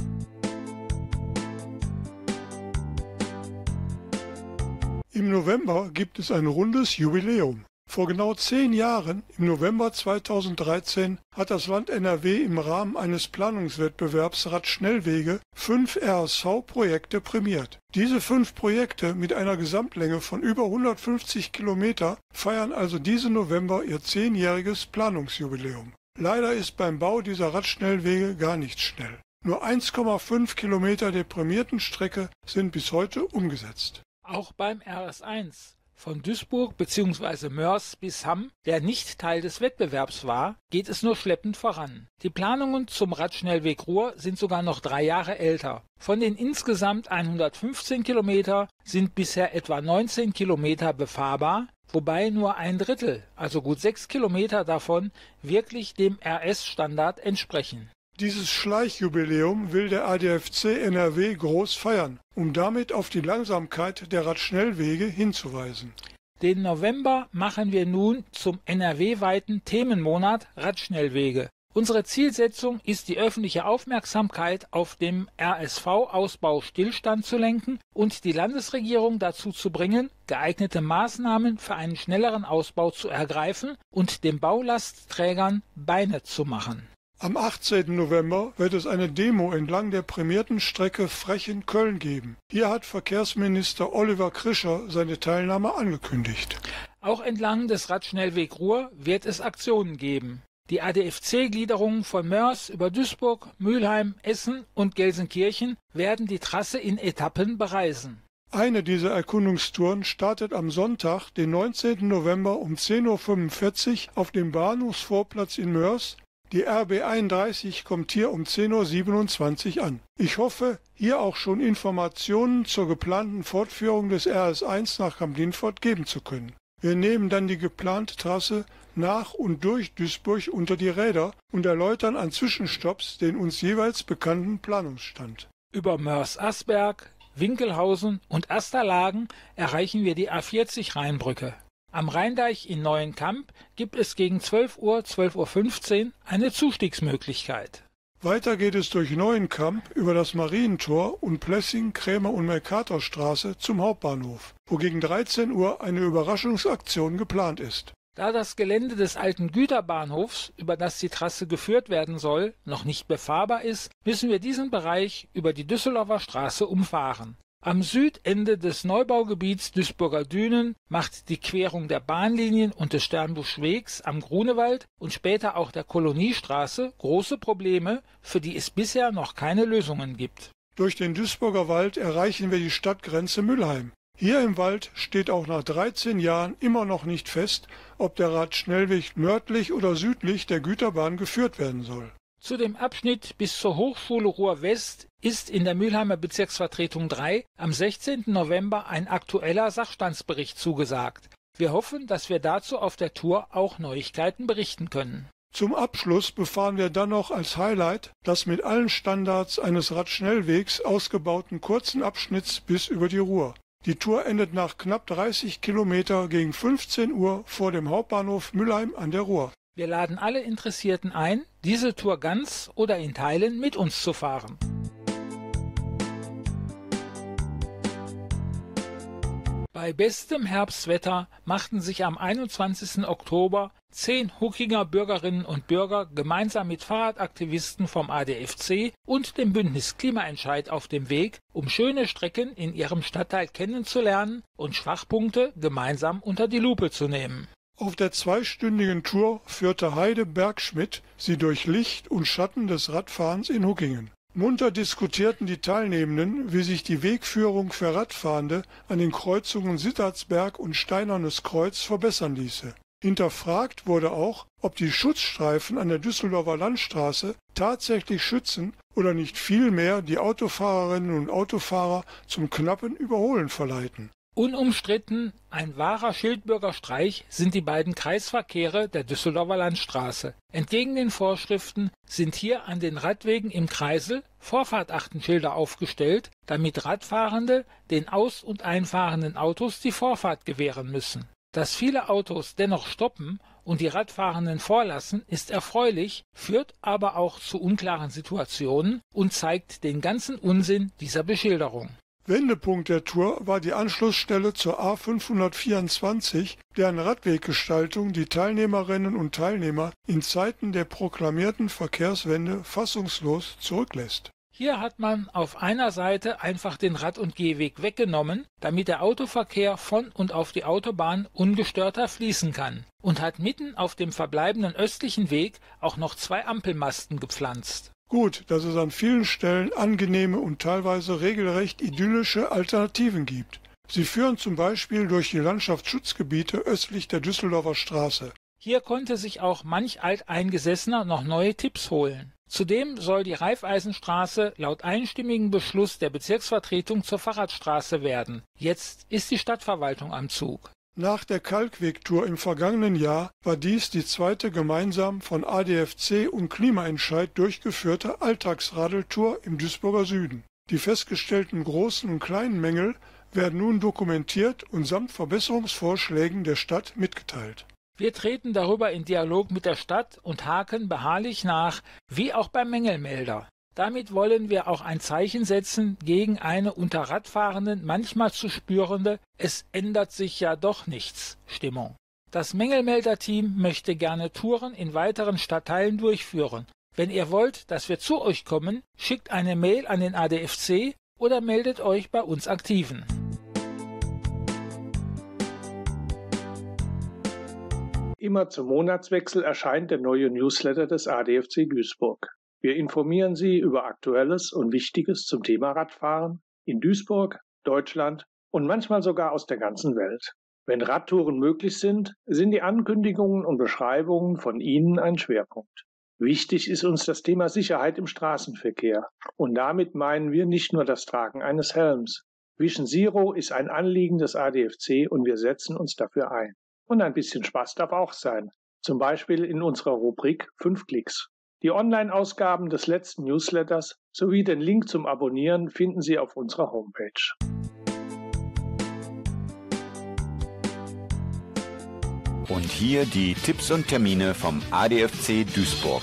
Im 5.17 5.31
November 5.31 5.89
gibt 5.95 6.19
es 6.19 6.31
ein 6.31 6.45
rundes 6.45 6.99
Jubiläum. 6.99 7.65
Vor 7.91 8.07
genau 8.07 8.35
zehn 8.35 8.75
Jahren, 8.75 9.23
im 9.39 9.47
November 9.47 9.91
2013, 9.91 11.17
hat 11.35 11.51
das 11.51 11.69
Land 11.69 11.89
NRW 11.89 12.43
im 12.43 12.59
Rahmen 12.59 12.99
eines 12.99 13.27
Planungswettbewerbs 13.27 14.53
Radschnellwege 14.53 15.41
fünf 15.55 15.97
RSV-Projekte 15.97 17.23
prämiert. 17.23 17.79
Diese 17.95 18.21
fünf 18.21 18.55
Projekte 18.55 19.15
mit 19.15 19.33
einer 19.33 19.57
Gesamtlänge 19.57 20.21
von 20.21 20.43
über 20.43 20.65
150 20.65 21.51
Kilometer 21.51 22.19
feiern 22.35 22.75
also 22.75 22.99
diesen 22.99 23.33
November 23.33 23.85
ihr 23.85 24.03
zehnjähriges 24.03 24.85
Planungsjubiläum. 24.85 25.95
Leider 26.19 26.53
ist 26.53 26.77
beim 26.77 26.99
Bau 26.99 27.23
dieser 27.23 27.55
Radschnellwege 27.55 28.37
gar 28.37 28.59
nichts 28.59 28.83
schnell. 28.83 29.19
Nur 29.43 29.65
1,5 29.65 30.57
Kilometer 30.57 31.11
der 31.11 31.25
prämierten 31.25 31.81
Strecke 31.81 32.29
sind 32.45 32.73
bis 32.73 32.93
heute 32.93 33.25
umgesetzt. 33.25 34.03
Auch 34.29 34.51
beim 34.53 34.81
RS1 34.81 35.77
von 35.95 36.21
Duisburg 36.21 36.77
bzw. 36.77 37.49
Mörs 37.49 37.95
bis 37.95 38.27
Hamm, 38.27 38.51
der 38.67 38.81
nicht 38.81 39.19
Teil 39.19 39.41
des 39.41 39.61
Wettbewerbs 39.61 40.27
war, 40.27 40.57
geht 40.71 40.89
es 40.89 41.05
nur 41.05 41.15
schleppend 41.15 41.57
voran. 41.57 42.09
Die 42.23 42.31
Planungen 42.31 42.89
zum 42.89 43.13
Radschnellweg 43.13 43.87
Ruhr 43.87 44.15
sind 44.17 44.37
sogar 44.37 44.63
noch 44.63 44.81
drei 44.81 45.03
Jahre 45.03 45.39
älter. 45.39 45.85
Von 45.99 46.19
den 46.19 46.35
insgesamt 46.35 47.11
115 47.11 48.03
Kilometer 48.03 48.69
sind 48.85 49.15
bisher 49.15 49.55
etwa 49.55 49.81
19 49.81 50.33
Kilometer 50.33 50.93
befahrbar, 50.93 51.69
wobei 51.93 52.31
nur 52.31 52.57
ein 52.57 52.79
Drittel, 52.79 53.23
also 53.37 53.63
gut 53.63 53.81
sechs 53.81 54.09
Kilometer 54.09 54.65
davon, 54.65 55.13
wirklich 55.41 55.95
dem 55.95 56.19
RS-Standard 56.25 57.21
entsprechen. 57.21 57.91
Dieses 58.19 58.49
Schleichjubiläum 58.49 59.73
will 59.73 59.91
der 59.91 60.09
ADFC 60.09 60.65
NRW 60.65 61.35
groß 61.35 61.75
feiern, 61.75 62.19
um 62.35 62.55
damit 62.55 62.91
auf 62.91 63.11
die 63.11 63.21
Langsamkeit 63.21 64.11
der 64.11 64.25
Radschnellwege 64.25 65.05
hinzuweisen. 65.05 65.93
Den 66.41 66.63
November 66.63 67.29
machen 67.33 67.73
wir 67.73 67.85
nun 67.85 68.25
zum 68.33 68.59
NRW-weiten 68.65 69.67
Themenmonat 69.67 70.49
Radschnellwege. 70.57 71.51
Unsere 71.75 72.05
Zielsetzung 72.05 72.81
ist, 72.85 73.09
die 73.09 73.19
öffentliche 73.19 73.67
Aufmerksamkeit 73.67 74.67
auf 74.71 74.97
dem 74.97 75.29
RSV-Ausbau 75.39 76.63
Stillstand 76.63 77.27
zu 77.27 77.37
lenken 77.37 77.79
und 77.93 78.25
die 78.25 78.33
Landesregierung 78.33 79.19
dazu 79.19 79.53
zu 79.53 79.71
bringen, 79.71 80.09
geeignete 80.27 80.81
Maßnahmen 80.81 81.59
für 81.59 81.75
einen 81.75 81.97
schnelleren 81.97 82.47
Ausbau 82.47 82.93
zu 82.93 83.11
ergreifen 83.11 83.77
und 83.91 84.25
den 84.25 84.41
Baulastträgern 84.41 85.63
Beine 85.75 86.23
zu 86.23 86.47
machen. 86.47 86.89
Am 87.19 87.39
18. 87.39 87.97
November 87.97 88.53
wird 88.59 88.75
es 88.75 88.87
eine 88.87 89.09
Demo 89.09 89.51
entlang 89.51 89.91
der 89.91 90.03
prämierten 90.03 90.61
Strecke 90.61 91.09
Frechen-Köln 91.09 91.99
geben. 91.99 92.37
Hier 92.53 92.69
hat 92.69 92.85
Verkehrsminister 92.85 93.95
Oliver 93.95 94.31
Krischer 94.31 94.83
seine 94.91 95.19
Teilnahme 95.19 95.75
angekündigt. 95.75 96.59
Auch 97.01 97.23
entlang 97.23 97.69
des 97.69 97.89
Radschnellweg 97.89 98.59
Ruhr 98.59 98.91
wird 98.93 99.25
es 99.25 99.41
Aktionen 99.41 99.97
geben. 99.97 100.43
Die 100.69 100.83
ADFC-Gliederungen 100.83 102.05
von 102.05 102.29
Mörs 102.29 102.69
über 102.69 102.91
Duisburg, 102.91 103.49
Mülheim, 103.59 104.17
Essen 104.23 104.67
und 104.75 104.95
Gelsenkirchen 104.95 105.79
werden 105.95 106.27
die 106.27 106.39
Trasse 106.39 106.79
in 106.79 106.99
Etappen 106.99 107.57
bereisen. 107.57 108.21
Eine 108.51 108.83
dieser 108.83 109.11
Erkundungstouren 109.11 110.05
startet 110.05 110.53
am 110.53 110.71
Sonntag, 110.71 111.31
den 111.31 111.51
19. 111.51 112.07
November 112.07 112.59
um 112.59 112.75
10.45 112.75 114.09
Uhr 114.09 114.19
auf 114.19 114.33
dem 114.33 114.53
Bahnhofsvorplatz 114.53 115.57
in 115.57 115.73
Mörs. 115.73 116.19
Die 116.53 116.63
RB 116.63 117.03
31 117.03 117.85
kommt 117.85 118.13
hier 118.13 118.31
um 118.31 118.45
10.27 118.45 119.79
Uhr 119.79 119.85
an. 119.85 120.01
Ich 120.17 120.39
hoffe, 120.39 120.79
hier 120.95 121.19
auch 121.21 121.35
schon 121.35 121.61
Informationen 121.61 122.65
zur 122.65 122.87
geplanten 122.87 123.43
Fortführung 123.43 124.09
des 124.09 124.29
RS1 124.29 125.03
nach 125.03 125.19
Kamp-Lindfort 125.19 125.81
geben 125.81 126.07
zu 126.07 126.21
können. 126.21 126.53
Wir 126.81 126.95
nehmen 126.95 127.31
dann 127.31 127.49
die 127.49 127.59
geplante 127.59 128.17
Trasse 128.17 128.65
nach 128.95 129.35
und 129.35 129.65
durch 129.65 129.95
Duisburg 129.95 130.49
unter 130.53 130.77
die 130.77 130.89
Räder 130.89 131.33
und 131.53 131.67
erläutern 131.67 132.17
an 132.17 132.31
Zwischenstopps 132.31 133.19
den 133.19 133.37
uns 133.37 133.61
jeweils 133.61 134.05
bekannten 134.05 134.59
Planungsstand. 134.61 135.49
Über 135.73 135.99
Mörs-Asberg, 135.99 137.11
Winkelhausen 137.35 138.21
und 138.29 138.51
Asterlagen 138.51 139.29
erreichen 139.57 140.05
wir 140.05 140.15
die 140.15 140.31
A40 140.31 140.97
Rheinbrücke. 140.97 141.55
Am 141.97 142.11
Rheindeich 142.11 142.69
in 142.69 142.83
Neuenkamp 142.83 143.55
gibt 143.75 143.97
es 143.97 144.17
gegen 144.17 144.39
12 144.39 144.77
Uhr, 144.77 144.99
12.15 144.99 146.05
Uhr 146.05 146.13
eine 146.27 146.53
Zustiegsmöglichkeit. 146.53 147.85
Weiter 148.21 148.59
geht 148.59 148.75
es 148.75 148.91
durch 148.91 149.13
Neuenkamp 149.13 149.97
über 149.97 150.13
das 150.13 150.35
Marientor 150.35 151.23
und 151.23 151.41
Plessing, 151.41 151.95
Krämer 151.95 152.35
und 152.35 152.45
Mercatorstraße 152.45 153.57
zum 153.57 153.81
Hauptbahnhof, 153.81 154.55
wo 154.69 154.77
gegen 154.77 155.01
13 155.01 155.53
Uhr 155.53 155.81
eine 155.81 156.01
Überraschungsaktion 156.01 157.17
geplant 157.17 157.61
ist. 157.61 157.95
Da 158.15 158.31
das 158.31 158.57
Gelände 158.57 158.97
des 158.97 159.17
alten 159.17 159.51
Güterbahnhofs, 159.51 160.53
über 160.59 160.77
das 160.77 160.99
die 160.99 161.09
Trasse 161.09 161.47
geführt 161.47 161.89
werden 161.89 162.19
soll, 162.19 162.53
noch 162.67 162.85
nicht 162.85 163.09
befahrbar 163.09 163.63
ist, 163.63 163.91
müssen 164.05 164.29
wir 164.29 164.39
diesen 164.39 164.71
Bereich 164.71 165.29
über 165.33 165.55
die 165.55 165.67
Düsseldorfer 165.67 166.21
Straße 166.21 166.67
umfahren. 166.67 167.39
Am 167.67 167.83
Südende 167.83 168.59
des 168.59 168.85
Neubaugebiets 168.85 169.73
Duisburger 169.73 170.25
Dünen 170.25 170.77
macht 170.89 171.29
die 171.29 171.37
Querung 171.39 171.89
der 171.89 171.99
Bahnlinien 171.99 172.71
und 172.71 172.93
des 172.93 173.03
Sternbuschwegs 173.03 174.03
am 174.03 174.21
Grunewald 174.21 174.87
und 175.01 175.13
später 175.13 175.57
auch 175.57 175.73
der 175.73 175.83
Koloniestraße 175.83 176.93
große 176.99 177.39
Probleme, 177.39 178.05
für 178.21 178.41
die 178.41 178.57
es 178.57 178.71
bisher 178.71 179.11
noch 179.11 179.35
keine 179.35 179.65
Lösungen 179.65 180.17
gibt. 180.17 180.53
Durch 180.77 180.95
den 180.95 181.15
Duisburger 181.15 181.67
Wald 181.67 181.97
erreichen 181.97 182.53
wir 182.53 182.59
die 182.59 182.71
Stadtgrenze 182.71 183.43
Müllheim. 183.43 183.91
Hier 184.17 184.43
im 184.43 184.57
Wald 184.57 184.93
steht 184.95 185.29
auch 185.29 185.49
nach 185.49 185.65
13 185.65 186.21
Jahren 186.21 186.55
immer 186.61 186.85
noch 186.85 187.05
nicht 187.05 187.29
fest, 187.29 187.67
ob 187.99 188.15
der 188.15 188.33
Radschnellweg 188.33 189.17
nördlich 189.17 189.73
oder 189.73 189.97
südlich 189.97 190.47
der 190.47 190.61
Güterbahn 190.61 191.17
geführt 191.17 191.59
werden 191.59 191.83
soll. 191.83 192.13
Zu 192.41 192.57
dem 192.57 192.77
Abschnitt 192.77 193.37
bis 193.39 193.59
zur 193.59 193.77
Hochschule 193.77 194.29
Ruhr-West 194.29 195.09
ist 195.21 195.51
in 195.51 195.65
der 195.65 195.75
Mülheimer 195.75 196.17
Bezirksvertretung 196.17 197.09
3 197.09 197.45
am 197.57 197.73
16. 197.73 198.25
November 198.27 198.87
ein 198.87 199.09
aktueller 199.09 199.71
Sachstandsbericht 199.71 200.59
zugesagt. 200.59 201.29
Wir 201.59 201.73
hoffen, 201.73 202.07
dass 202.07 202.29
wir 202.29 202.39
dazu 202.39 202.79
auf 202.79 202.97
der 202.97 203.15
Tour 203.15 203.49
auch 203.51 203.79
Neuigkeiten 203.79 204.47
berichten 204.47 204.91
können. 204.91 205.29
Zum 205.53 205.75
Abschluss 205.75 206.33
befahren 206.33 206.77
wir 206.77 206.91
dann 206.91 207.09
noch 207.09 207.31
als 207.31 207.57
Highlight 207.57 208.13
das 208.23 208.45
mit 208.45 208.63
allen 208.63 208.91
Standards 208.91 209.59
eines 209.59 209.95
Radschnellwegs 209.95 210.83
ausgebauten 210.83 211.63
kurzen 211.63 212.03
Abschnitts 212.03 212.61
bis 212.61 212.89
über 212.89 213.09
die 213.09 213.19
Ruhr. 213.19 213.55
Die 213.87 213.97
Tour 213.97 214.27
endet 214.27 214.53
nach 214.53 214.77
knapp 214.77 215.07
30 215.07 215.63
Kilometer 215.63 216.29
gegen 216.29 216.53
15 216.53 217.13
Uhr 217.13 217.43
vor 217.47 217.73
dem 217.73 217.89
Hauptbahnhof 217.89 218.53
Mülheim 218.53 218.95
an 218.97 219.11
der 219.11 219.23
Ruhr. 219.23 219.53
Wir 219.79 219.87
laden 219.87 220.17
alle 220.17 220.41
Interessierten 220.41 221.13
ein, 221.13 221.45
diese 221.63 221.95
Tour 221.95 222.19
ganz 222.19 222.71
oder 222.77 222.97
in 222.97 223.13
Teilen 223.13 223.61
mit 223.61 223.77
uns 223.77 224.03
zu 224.03 224.15
fahren. 224.15 224.57
Bei 229.75 229.93
bestem 229.93 230.47
Herbstwetter 230.47 231.29
machten 231.45 231.83
sich 231.83 232.07
am 232.07 232.17
21. 232.17 233.07
Oktober 233.07 233.71
zehn 233.93 234.41
Huckinger 234.41 234.87
Bürgerinnen 234.87 235.45
und 235.45 235.67
Bürger 235.67 236.07
gemeinsam 236.07 236.69
mit 236.69 236.83
Fahrradaktivisten 236.83 237.87
vom 237.87 238.11
ADFC 238.11 238.95
und 239.07 239.37
dem 239.37 239.53
Bündnis 239.53 239.99
Klimaentscheid 239.99 240.71
auf 240.71 240.89
dem 240.89 241.11
Weg, 241.11 241.41
um 241.53 241.69
schöne 241.69 242.09
Strecken 242.09 242.55
in 242.55 242.75
ihrem 242.75 243.03
Stadtteil 243.03 243.47
kennenzulernen 243.47 244.43
und 244.57 244.75
Schwachpunkte 244.75 245.53
gemeinsam 245.55 246.23
unter 246.23 246.49
die 246.49 246.61
Lupe 246.61 246.91
zu 246.91 247.09
nehmen. 247.09 247.47
Auf 247.79 247.95
der 247.95 248.11
zweistündigen 248.11 249.03
Tour 249.03 249.43
führte 249.45 249.95
Heide 249.95 250.25
Bergschmidt 250.25 251.03
sie 251.19 251.37
durch 251.37 251.67
Licht 251.67 252.11
und 252.11 252.25
Schatten 252.25 252.69
des 252.69 252.91
Radfahrens 252.91 253.51
in 253.51 253.67
Huckingen. 253.67 254.11
Munter 254.33 254.71
diskutierten 254.71 255.47
die 255.47 255.59
Teilnehmenden, 255.59 256.55
wie 256.55 256.63
sich 256.63 256.85
die 256.85 257.03
Wegführung 257.03 257.73
für 257.73 257.95
Radfahrende 257.95 258.63
an 258.89 258.99
den 258.99 259.13
Kreuzungen 259.13 259.77
Sittertsberg 259.77 260.59
und 260.59 260.75
Steinernes 260.75 261.43
Kreuz 261.43 261.83
verbessern 261.83 262.35
ließe. 262.35 262.75
Hinterfragt 263.03 263.87
wurde 263.87 264.11
auch, 264.11 264.47
ob 264.63 264.77
die 264.77 264.91
Schutzstreifen 264.91 265.77
an 265.77 265.91
der 265.91 265.99
Düsseldorfer 265.99 266.57
Landstraße 266.57 267.35
tatsächlich 267.55 268.23
schützen 268.23 268.73
oder 268.95 269.13
nicht 269.13 269.37
vielmehr 269.37 270.01
die 270.01 270.17
Autofahrerinnen 270.17 271.15
und 271.15 271.29
Autofahrer 271.29 272.05
zum 272.27 272.49
knappen 272.49 272.97
Überholen 272.97 273.51
verleiten. 273.51 274.11
Unumstritten 274.39 275.33
ein 275.49 275.79
wahrer 275.79 276.13
Schildbürgerstreich 276.13 277.25
sind 277.31 277.55
die 277.55 277.63
beiden 277.63 277.95
Kreisverkehre 277.95 278.87
der 278.87 279.03
Düsseldorfer 279.03 279.57
Landstraße. 279.57 280.35
Entgegen 280.53 280.95
den 280.95 281.11
Vorschriften 281.11 281.91
sind 282.07 282.35
hier 282.35 282.67
an 282.67 282.79
den 282.79 282.99
Radwegen 282.99 283.51
im 283.51 283.67
Kreisel 283.67 284.23
Vorfahrtachtenschilder 284.39 285.55
aufgestellt, 285.55 286.31
damit 286.45 286.85
Radfahrende 286.85 287.65
den 287.91 288.11
aus- 288.11 288.43
und 288.45 288.61
einfahrenden 288.61 289.39
Autos 289.39 289.81
die 289.81 289.91
Vorfahrt 289.91 290.45
gewähren 290.45 290.91
müssen. 290.91 291.25
Dass 291.53 291.75
viele 291.75 292.11
Autos 292.11 292.57
dennoch 292.57 292.89
stoppen 292.89 293.41
und 293.65 293.81
die 293.81 293.89
Radfahrenden 293.89 294.59
vorlassen, 294.59 295.25
ist 295.29 295.51
erfreulich, 295.51 296.25
führt 296.35 296.75
aber 296.83 297.17
auch 297.17 297.41
zu 297.41 297.59
unklaren 297.59 298.11
Situationen 298.11 299.01
und 299.15 299.33
zeigt 299.33 299.83
den 299.83 300.03
ganzen 300.03 300.37
Unsinn 300.37 300.93
dieser 301.01 301.23
Beschilderung. 301.23 301.89
Wendepunkt 302.29 302.89
der 302.89 303.05
Tour 303.05 303.39
war 303.47 303.61
die 303.61 303.73
Anschlussstelle 303.73 304.53
zur 304.53 304.81
A 304.81 304.97
524, 304.97 306.59
deren 306.77 306.99
Radweggestaltung 306.99 308.13
die 308.13 308.27
Teilnehmerinnen 308.27 309.15
und 309.15 309.37
Teilnehmer 309.37 309.93
in 310.09 310.23
Zeiten 310.23 310.73
der 310.73 310.85
proklamierten 310.85 311.69
Verkehrswende 311.69 312.65
fassungslos 312.65 313.57
zurücklässt. 313.61 314.33
Hier 314.51 314.81
hat 314.81 314.99
man 314.99 315.29
auf 315.35 315.63
einer 315.63 315.93
Seite 315.93 316.41
einfach 316.41 316.79
den 316.79 316.97
Rad- 316.97 317.19
und 317.19 317.37
Gehweg 317.37 317.83
weggenommen, 317.83 318.47
damit 318.59 318.89
der 318.89 319.03
Autoverkehr 319.03 319.77
von 319.77 320.09
und 320.09 320.33
auf 320.33 320.51
die 320.51 320.65
Autobahn 320.65 321.29
ungestörter 321.33 322.09
fließen 322.09 322.53
kann 322.53 322.85
und 323.03 323.21
hat 323.21 323.39
mitten 323.39 323.77
auf 323.77 323.95
dem 323.95 324.11
verbleibenden 324.11 324.75
östlichen 324.75 325.31
Weg 325.31 325.61
auch 325.79 325.97
noch 325.97 326.17
zwei 326.17 326.45
Ampelmasten 326.47 327.21
gepflanzt. 327.21 327.93
Gut, 328.09 328.45
dass 328.49 328.65
es 328.65 328.77
an 328.77 328.91
vielen 328.91 329.25
Stellen 329.25 329.73
angenehme 329.73 330.39
und 330.39 330.61
teilweise 330.61 331.21
regelrecht 331.21 331.83
idyllische 331.83 332.53
Alternativen 332.53 333.27
gibt. 333.27 333.61
Sie 333.89 334.05
führen 334.05 334.37
zum 334.37 334.57
Beispiel 334.57 335.09
durch 335.09 335.31
die 335.31 335.39
Landschaftsschutzgebiete 335.39 336.59
östlich 336.59 337.09
der 337.09 337.21
Düsseldorfer 337.21 337.75
Straße. 337.75 338.33
Hier 338.59 338.81
konnte 338.81 339.17
sich 339.17 339.41
auch 339.41 339.65
manch 339.65 340.03
Alteingesessener 340.03 341.05
noch 341.05 341.23
neue 341.23 341.55
Tipps 341.55 341.91
holen. 341.91 342.33
Zudem 342.49 342.97
soll 342.97 343.25
die 343.25 343.35
Raiffeisenstraße 343.35 344.55
laut 344.57 344.85
einstimmigem 344.85 345.51
Beschluss 345.51 345.99
der 345.99 346.11
Bezirksvertretung 346.11 347.03
zur 347.03 347.19
Fahrradstraße 347.19 348.03
werden. 348.03 348.43
Jetzt 348.57 349.07
ist 349.09 349.31
die 349.33 349.39
Stadtverwaltung 349.39 350.13
am 350.13 350.29
Zug. 350.29 350.71
Nach 350.99 351.25
der 351.25 351.41
Kalkwegtour 351.41 352.27
im 352.27 352.39
vergangenen 352.39 352.97
Jahr 352.97 353.31
war 353.45 353.59
dies 353.59 353.91
die 353.91 354.05
zweite 354.05 354.51
gemeinsam 354.51 355.21
von 355.21 355.45
ADFC 355.45 356.27
und 356.33 356.49
Klimaentscheid 356.49 357.29
durchgeführte 357.37 358.23
Alltagsradeltour 358.23 359.41
im 359.45 359.59
Duisburger 359.59 360.07
Süden. 360.07 360.43
Die 360.71 360.79
festgestellten 360.79 361.65
großen 361.65 362.09
und 362.09 362.21
kleinen 362.21 362.63
Mängel 362.63 362.95
werden 363.33 363.59
nun 363.59 363.79
dokumentiert 363.79 364.65
und 364.73 364.87
samt 364.87 365.13
Verbesserungsvorschlägen 365.13 366.45
der 366.45 366.57
Stadt 366.57 366.95
mitgeteilt. 366.97 367.67
Wir 367.99 368.15
treten 368.15 368.55
darüber 368.55 368.91
in 368.91 369.05
Dialog 369.05 369.51
mit 369.51 369.67
der 369.67 369.77
Stadt 369.77 370.19
und 370.23 370.47
haken 370.47 370.89
beharrlich 370.89 371.45
nach, 371.45 371.83
wie 372.11 372.33
auch 372.33 372.49
beim 372.49 372.71
Mängelmelder. 372.71 373.47
Damit 373.77 374.15
wollen 374.15 374.49
wir 374.49 374.69
auch 374.69 374.81
ein 374.81 375.01
Zeichen 375.01 375.45
setzen 375.45 375.99
gegen 376.03 376.39
eine 376.39 376.73
unter 376.73 377.03
Radfahrenden 377.03 377.85
manchmal 377.85 378.33
zu 378.33 378.49
spürende 378.49 379.19
Es 379.37 379.67
ändert 379.71 380.13
sich 380.13 380.41
ja 380.41 380.57
doch 380.57 380.87
nichts 380.87 381.37
Stimmung. 381.47 381.95
Das 382.31 382.55
Mängelmelder-Team 382.55 383.57
möchte 383.59 383.95
gerne 383.95 384.33
Touren 384.33 384.73
in 384.73 384.95
weiteren 384.95 385.37
Stadtteilen 385.37 385.99
durchführen. 385.99 386.67
Wenn 386.95 387.11
ihr 387.11 387.31
wollt, 387.31 387.71
dass 387.71 387.91
wir 387.91 387.99
zu 387.99 388.23
euch 388.23 388.47
kommen, 388.47 388.83
schickt 388.97 389.31
eine 389.31 389.57
Mail 389.57 389.87
an 389.87 390.01
den 390.01 390.15
ADFC 390.15 390.95
oder 391.19 391.43
meldet 391.43 391.81
euch 391.81 392.11
bei 392.11 392.23
uns 392.23 392.49
Aktiven. 392.49 393.05
Immer 398.17 398.49
zum 398.49 398.69
Monatswechsel 398.69 399.45
erscheint 399.45 399.91
der 399.91 399.99
neue 399.99 400.31
Newsletter 400.31 400.87
des 400.87 401.07
ADFC 401.07 401.69
Duisburg. 401.69 402.37
Wir 402.61 402.77
informieren 402.77 403.35
Sie 403.35 403.59
über 403.59 403.85
Aktuelles 403.85 404.53
und 404.53 404.73
Wichtiges 404.73 405.25
zum 405.25 405.43
Thema 405.43 405.73
Radfahren 405.73 406.43
in 406.65 406.81
Duisburg, 406.81 407.39
Deutschland 407.65 408.25
und 408.51 408.67
manchmal 408.67 409.03
sogar 409.03 409.33
aus 409.33 409.47
der 409.47 409.59
ganzen 409.59 409.95
Welt. 409.97 410.33
Wenn 410.67 410.81
Radtouren 410.81 411.39
möglich 411.39 411.79
sind, 411.79 412.15
sind 412.27 412.51
die 412.51 412.63
Ankündigungen 412.63 413.45
und 413.45 413.59
Beschreibungen 413.59 414.37
von 414.39 414.59
Ihnen 414.61 414.99
ein 414.99 415.17
Schwerpunkt. 415.17 415.85
Wichtig 416.19 416.71
ist 416.71 416.83
uns 416.83 417.05
das 417.05 417.23
Thema 417.23 417.49
Sicherheit 417.49 417.99
im 417.99 418.07
Straßenverkehr. 418.07 419.07
Und 419.37 419.55
damit 419.55 419.95
meinen 419.95 420.33
wir 420.33 420.47
nicht 420.47 420.73
nur 420.73 420.85
das 420.85 421.05
Tragen 421.05 421.43
eines 421.43 421.75
Helms. 421.75 422.25
Vision 422.57 422.87
Zero 422.87 423.35
ist 423.35 423.53
ein 423.53 423.69
Anliegen 423.69 424.17
des 424.17 424.35
ADFC 424.35 425.07
und 425.11 425.27
wir 425.27 425.37
setzen 425.37 425.77
uns 425.77 425.95
dafür 425.95 426.33
ein. 426.33 426.55
Und 426.87 427.03
ein 427.03 427.13
bisschen 427.13 427.45
Spaß 427.45 427.75
darf 427.75 427.93
auch 427.93 428.15
sein. 428.15 428.49
Zum 428.81 428.99
Beispiel 428.99 429.45
in 429.45 429.63
unserer 429.63 429.93
Rubrik 429.93 430.49
5 430.63 430.87
Klicks. 430.87 431.29
Die 431.63 431.71
Online-Ausgaben 431.71 432.69
des 432.69 432.87
letzten 432.87 433.25
Newsletters 433.25 433.99
sowie 434.13 434.45
den 434.45 434.61
Link 434.61 434.91
zum 434.91 435.07
Abonnieren 435.07 435.71
finden 435.71 436.03
Sie 436.03 436.19
auf 436.19 436.37
unserer 436.37 436.71
Homepage. 436.71 437.33
Und 442.51 442.65
hier 442.65 443.07
die 443.07 443.33
Tipps 443.33 443.71
und 443.71 443.89
Termine 443.89 444.35
vom 444.35 444.61
ADFC 444.71 445.47
Duisburg. 445.55 446.03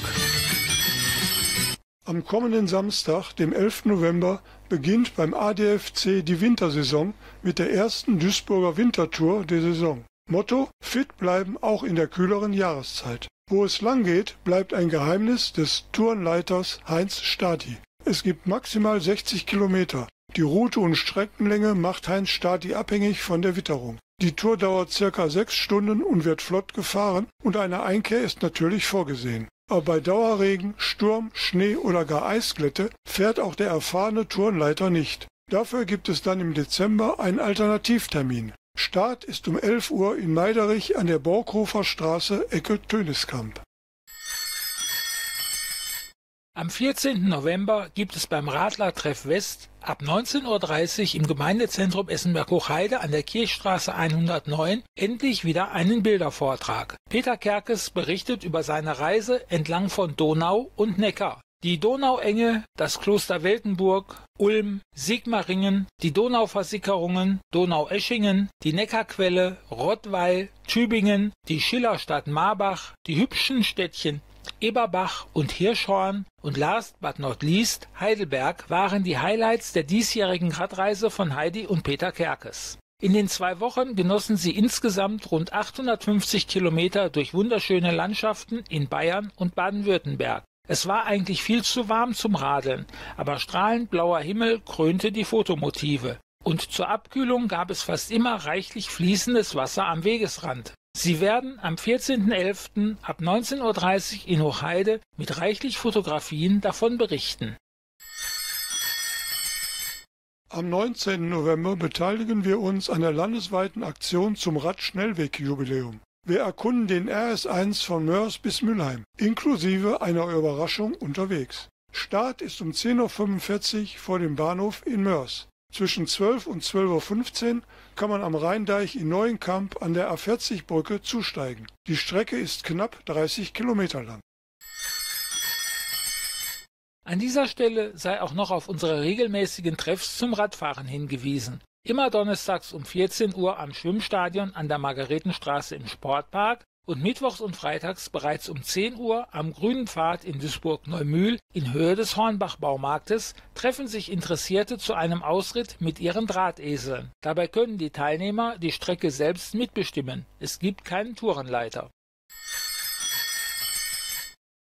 Am 2.05 2.25
kommenden 2.25 2.67
Samstag, 2.67 3.33
dem 3.33 3.53
11. 3.53 3.85
November, 3.85 4.41
beginnt 4.69 5.15
beim 5.15 5.35
ADFC 5.35 6.25
die 6.25 6.41
Wintersaison 6.41 7.13
mit 7.43 7.59
der 7.59 7.71
ersten 7.71 8.17
Duisburger 8.17 8.75
Wintertour 8.75 9.45
der 9.45 9.61
Saison. 9.61 10.03
Motto: 10.27 10.69
Fit 10.83 11.15
bleiben 11.17 11.57
auch 11.61 11.83
in 11.83 11.95
der 11.95 12.07
kühleren 12.07 12.53
Jahreszeit. 12.53 13.27
Wo 13.49 13.65
es 13.65 13.81
lang 13.81 14.03
geht, 14.03 14.37
bleibt 14.45 14.73
ein 14.73 14.89
Geheimnis 14.89 15.51
des 15.51 15.85
Tourenleiters 15.91 16.79
Heinz 16.87 17.21
Stati. 17.21 17.77
Es 18.05 18.23
gibt 18.23 18.47
maximal 18.47 19.01
60 19.01 19.45
Kilometer. 19.45 20.07
Die 20.35 20.41
Route 20.41 20.79
und 20.79 20.95
Streckenlänge 20.95 21.75
macht 21.75 22.07
Heinz 22.07 22.29
Stati 22.29 22.73
abhängig 22.73 23.21
von 23.21 23.41
der 23.41 23.55
Witterung. 23.55 23.99
Die 24.21 24.31
Tour 24.31 24.57
dauert 24.57 24.91
circa 24.91 25.29
sechs 25.29 25.55
Stunden 25.55 26.01
und 26.01 26.23
wird 26.23 26.41
flott 26.41 26.73
gefahren 26.73 27.27
und 27.43 27.57
eine 27.57 27.83
Einkehr 27.83 28.21
ist 28.21 28.41
natürlich 28.41 28.85
vorgesehen. 28.85 29.49
Aber 29.69 29.81
bei 29.81 29.99
Dauerregen, 29.99 30.73
Sturm, 30.77 31.29
Schnee 31.33 31.75
oder 31.75 32.05
gar 32.05 32.25
Eisglätte 32.25 32.89
fährt 33.07 33.39
auch 33.39 33.55
der 33.55 33.67
erfahrene 33.67 34.27
Tourenleiter 34.27 34.89
nicht. 34.89 35.27
Dafür 35.51 35.83
gibt 35.85 36.07
es 36.09 36.21
dann 36.21 36.39
im 36.39 36.53
Dezember 36.53 37.19
einen 37.19 37.39
Alternativtermin. 37.39 38.53
Start 38.93 39.23
ist 39.23 39.47
um 39.47 39.57
11 39.57 39.89
Uhr 39.89 40.17
in 40.17 40.33
Meiderich 40.33 40.97
an 40.97 41.07
der 41.07 41.17
Borkhofer 41.17 41.83
Straße 41.83 42.51
Ecke 42.51 42.79
Töniskamp. 42.79 43.61
Am 46.55 46.69
14. 46.69 47.27
November 47.27 47.89
gibt 47.95 48.15
es 48.15 48.27
beim 48.27 48.47
Radlertreff 48.47 49.25
West 49.25 49.69
ab 49.81 50.03
19.30 50.03 51.15
Uhr 51.15 51.21
im 51.21 51.27
Gemeindezentrum 51.27 52.09
Essenberg-Hochheide 52.09 52.99
an 52.99 53.09
der 53.09 53.23
Kirchstraße 53.23 53.95
109 53.95 54.83
endlich 54.95 55.43
wieder 55.43 55.71
einen 55.71 56.03
Bildervortrag. 56.03 56.95
Peter 57.09 57.37
Kerkes 57.37 57.89
berichtet 57.89 58.43
über 58.43 58.61
seine 58.61 58.99
Reise 58.99 59.49
entlang 59.49 59.89
von 59.89 60.15
Donau 60.15 60.71
und 60.75 60.99
Neckar. 60.99 61.41
Die 61.63 61.79
Donauenge, 61.79 62.65
das 62.75 62.99
Kloster 62.99 63.41
Weltenburg, 63.41 64.21
Ulm, 64.37 64.81
Sigmaringen, 64.93 65.87
die 66.01 66.11
Donauversickerungen, 66.11 67.39
Donaueschingen, 67.51 68.49
die 68.63 68.73
Neckarquelle, 68.73 69.55
Rottweil, 69.71 70.49
Tübingen, 70.67 71.31
die 71.47 71.61
Schillerstadt 71.61 72.27
Marbach, 72.27 72.91
die 73.07 73.15
hübschen 73.15 73.63
Städtchen 73.63 74.21
Eberbach 74.59 75.25
und 75.31 75.53
Hirschhorn 75.53 76.25
und 76.41 76.57
last 76.57 76.99
but 76.99 77.17
not 77.17 77.43
least 77.43 77.87
Heidelberg 77.97 78.69
waren 78.69 79.05
die 79.05 79.17
Highlights 79.17 79.71
der 79.71 79.83
diesjährigen 79.83 80.51
Radreise 80.51 81.09
von 81.09 81.33
Heidi 81.33 81.65
und 81.65 81.83
Peter 81.83 82.11
Kerkes. 82.11 82.77
In 83.01 83.13
den 83.13 83.29
zwei 83.29 83.61
Wochen 83.61 83.95
genossen 83.95 84.35
sie 84.35 84.51
insgesamt 84.51 85.31
rund 85.31 85.53
850 85.53 86.47
Kilometer 86.47 87.09
durch 87.09 87.33
wunderschöne 87.33 87.91
Landschaften 87.91 88.63
in 88.69 88.89
Bayern 88.89 89.31
und 89.37 89.55
Baden-Württemberg. 89.55 90.43
Es 90.67 90.87
war 90.87 91.05
eigentlich 91.05 91.43
viel 91.43 91.61
zu 91.61 91.89
warm 91.89 92.13
zum 92.13 92.35
Radeln, 92.35 92.85
aber 93.17 93.37
strahlend 93.37 93.89
blauer 93.89 94.21
Himmel 94.21 94.61
krönte 94.61 95.11
die 95.11 95.25
Fotomotive. 95.25 96.19
Und 96.41 96.61
zur 96.71 96.87
Abkühlung 96.87 97.49
gab 97.49 97.69
es 97.69 97.83
fast 97.83 98.11
immer 98.11 98.35
reichlich 98.35 98.89
fließendes 98.89 99.55
Wasser 99.55 99.85
am 99.85 100.05
Wegesrand. 100.05 100.73
Sie 100.95 101.19
werden 101.19 101.59
am 101.61 101.75
14.11. 101.75 102.95
ab 103.01 103.19
19.30 103.19 104.23
Uhr 104.23 104.27
in 104.29 104.41
Hochheide 104.41 105.01
mit 105.17 105.37
reichlich 105.37 105.77
Fotografien 105.77 106.61
davon 106.61 106.97
berichten. 106.97 107.57
Am 110.49 110.69
19. 110.69 111.27
November 111.29 111.75
beteiligen 111.75 112.45
wir 112.45 112.59
uns 112.59 112.89
an 112.89 113.01
der 113.01 113.11
landesweiten 113.11 113.83
Aktion 113.83 114.35
zum 114.35 114.55
Radschnellwegjubiläum. 114.55 115.99
Wir 116.25 116.39
erkunden 116.39 116.87
den 116.87 117.09
RS1 117.09 117.85
von 117.85 118.05
Mörs 118.05 118.37
bis 118.37 118.61
Mülheim, 118.61 119.03
inklusive 119.17 120.01
einer 120.01 120.25
Überraschung 120.29 120.93
unterwegs. 120.93 121.67
Start 121.91 122.41
ist 122.41 122.61
um 122.61 122.71
10.45 122.71 123.81
Uhr 123.81 123.87
vor 123.99 124.19
dem 124.19 124.37
Bahnhof 124.37 124.87
in 124.87 125.03
Mörs. 125.03 125.49
Zwischen 125.73 126.07
12 126.07 126.47
und 126.47 126.63
12.15 126.63 127.55
Uhr 127.55 127.61
kann 127.95 128.09
man 128.09 128.23
am 128.23 128.35
Rheindeich 128.35 128.95
in 128.95 129.09
Neuenkamp 129.09 129.81
an 129.81 129.93
der 129.93 130.13
A40-Brücke 130.13 131.01
zusteigen. 131.01 131.67
Die 131.87 131.97
Strecke 131.97 132.37
ist 132.37 132.63
knapp 132.63 133.05
30 133.05 133.53
Kilometer 133.53 134.01
lang. 134.01 134.21
An 137.03 137.19
dieser 137.19 137.47
Stelle 137.47 137.97
sei 137.97 138.21
auch 138.21 138.33
noch 138.33 138.51
auf 138.51 138.69
unsere 138.69 139.01
regelmäßigen 139.01 139.75
Treffs 139.75 140.17
zum 140.17 140.33
Radfahren 140.33 140.87
hingewiesen. 140.87 141.59
Immer 141.85 142.09
donnerstags 142.09 142.71
um 142.71 142.85
14 142.85 143.35
Uhr 143.35 143.59
am 143.59 143.73
Schwimmstadion 143.73 144.55
an 144.55 144.69
der 144.69 144.77
Margaretenstraße 144.77 145.75
im 145.75 145.85
Sportpark 145.85 146.63
und 146.85 147.03
mittwochs 147.03 147.41
und 147.41 147.57
freitags 147.57 148.09
bereits 148.09 148.47
um 148.47 148.63
10 148.63 148.95
Uhr 148.95 149.27
am 149.33 149.51
Grünen 149.51 149.87
Pfad 149.87 150.23
in 150.23 150.39
Duisburg-Neumühl 150.39 151.39
in 151.51 151.73
Höhe 151.73 151.97
des 151.97 152.15
Hornbach-Baumarktes 152.15 153.35
treffen 153.53 153.89
sich 153.89 154.09
Interessierte 154.09 154.77
zu 154.77 154.93
einem 154.93 155.23
Ausritt 155.23 155.75
mit 155.81 155.99
ihren 155.99 156.25
Drahteseln. 156.25 157.11
Dabei 157.19 157.49
können 157.49 157.77
die 157.77 157.89
Teilnehmer 157.89 158.57
die 158.57 158.71
Strecke 158.71 159.11
selbst 159.11 159.53
mitbestimmen. 159.53 160.25
Es 160.39 160.59
gibt 160.59 160.85
keinen 160.85 161.17
Tourenleiter. 161.17 161.89